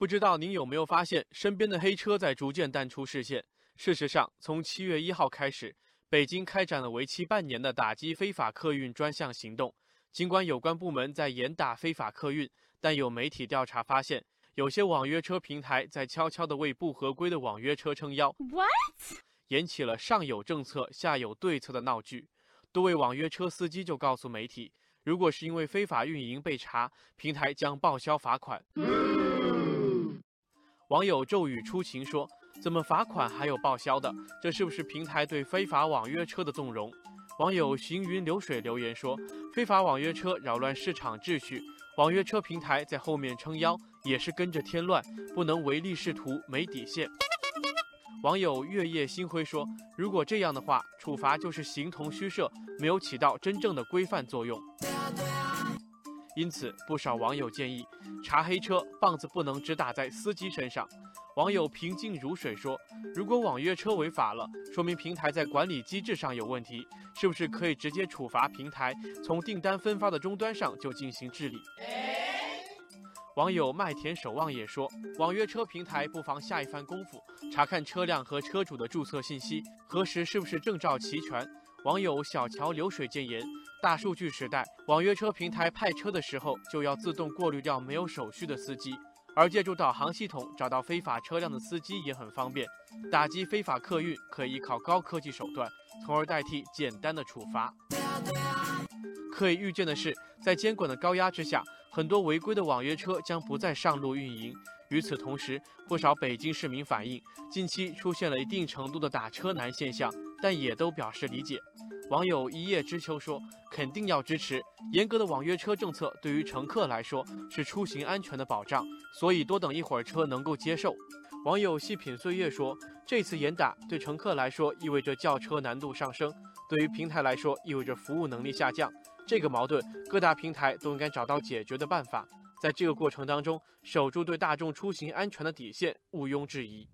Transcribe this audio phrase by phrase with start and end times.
[0.00, 3.44] 不知道您有没有发现，身边的黑车在逐渐淡出视线？
[3.76, 5.76] 事实上，从七月一号开始，
[6.08, 9.74] 北京开展了为期半年的打击非法客运专项行动。
[10.10, 12.48] 尽管有关部门在严打非法客运，
[12.80, 14.24] 但有媒体调查发现，
[14.54, 19.20] 有些网约车平台在悄悄地为不合规的网约车撑腰，what？
[19.48, 22.26] 引起了上有政策，下有对策的闹剧。
[22.72, 24.72] 多位网约车司机就告诉媒体，
[25.02, 28.64] 如果是因为非法运营被查，平台将报销罚款。
[30.90, 32.28] 网友骤雨初晴说
[32.60, 34.12] ：“怎么罚款还有报销的？
[34.42, 36.90] 这是不是平台对非法网约车的纵容？”
[37.38, 39.16] 网友行云流水留言说
[39.54, 41.62] ：“非法网约车扰乱市场秩序，
[41.96, 45.00] 网约车平台在后面撑腰也是跟着添乱，
[45.32, 47.08] 不能唯利是图，没底线。”
[48.24, 49.64] 网友月夜星辉说
[49.96, 54.60] ：“如果这样的话，处罚就是形同虚设，没有起到真正的规范作用。”
[56.40, 57.84] 因此，不少网友建议
[58.24, 60.88] 查黑车棒子不能只打在司机身上。
[61.36, 62.78] 网友平静如水说
[63.14, 66.82] ：“如果网约车违法了，说明平台在管理机制上有问题，
[67.14, 71.60] 是不是可以直接处罚平台，从订单分发的终端上就进行治理？”
[73.36, 81.46] 网友麦田守望也说：“网约车平台不妨下一番功夫，查看车辆和车主的注册信息，核实是不是证照齐全。”
[81.84, 83.42] 网友小桥流水建言：
[83.80, 88.94] 大数据时代，网约车平台派车的时候就要自动过滤掉没有手续的司机，
[89.34, 92.66] 而借助导航系统找到非法车辆的司机也很方便。
[93.10, 95.70] 打击非法客运可以依靠高科技手段，
[96.04, 97.72] 从而代替简单的处罚。
[99.32, 104.54] 可以预见的是，在监管的高压之下，很多违规的网约车将不再上路运营。
[104.90, 111.58] 与此同时，不少北京市民反映，近期出现了一定程度的打车难现象，但也都表示理解。
[112.10, 114.60] 网友一叶知秋说：“肯定要支持
[114.92, 120.92] 严格的网约车政策，对于乘客来说是出行安全的保障，所以多等一会儿车能够接受。”
[121.46, 126.30] 网友细品岁月说：“这次严打对乘客来说意味着叫车难度上升，
[126.68, 128.92] 对于平台来说意味着服务能力下降。
[129.26, 132.28] 这个矛盾，各大平台都应该找到解决的办法。”
[132.60, 136.86] 在这个过程当中，守住对大众出行安全的底线，毋庸置疑。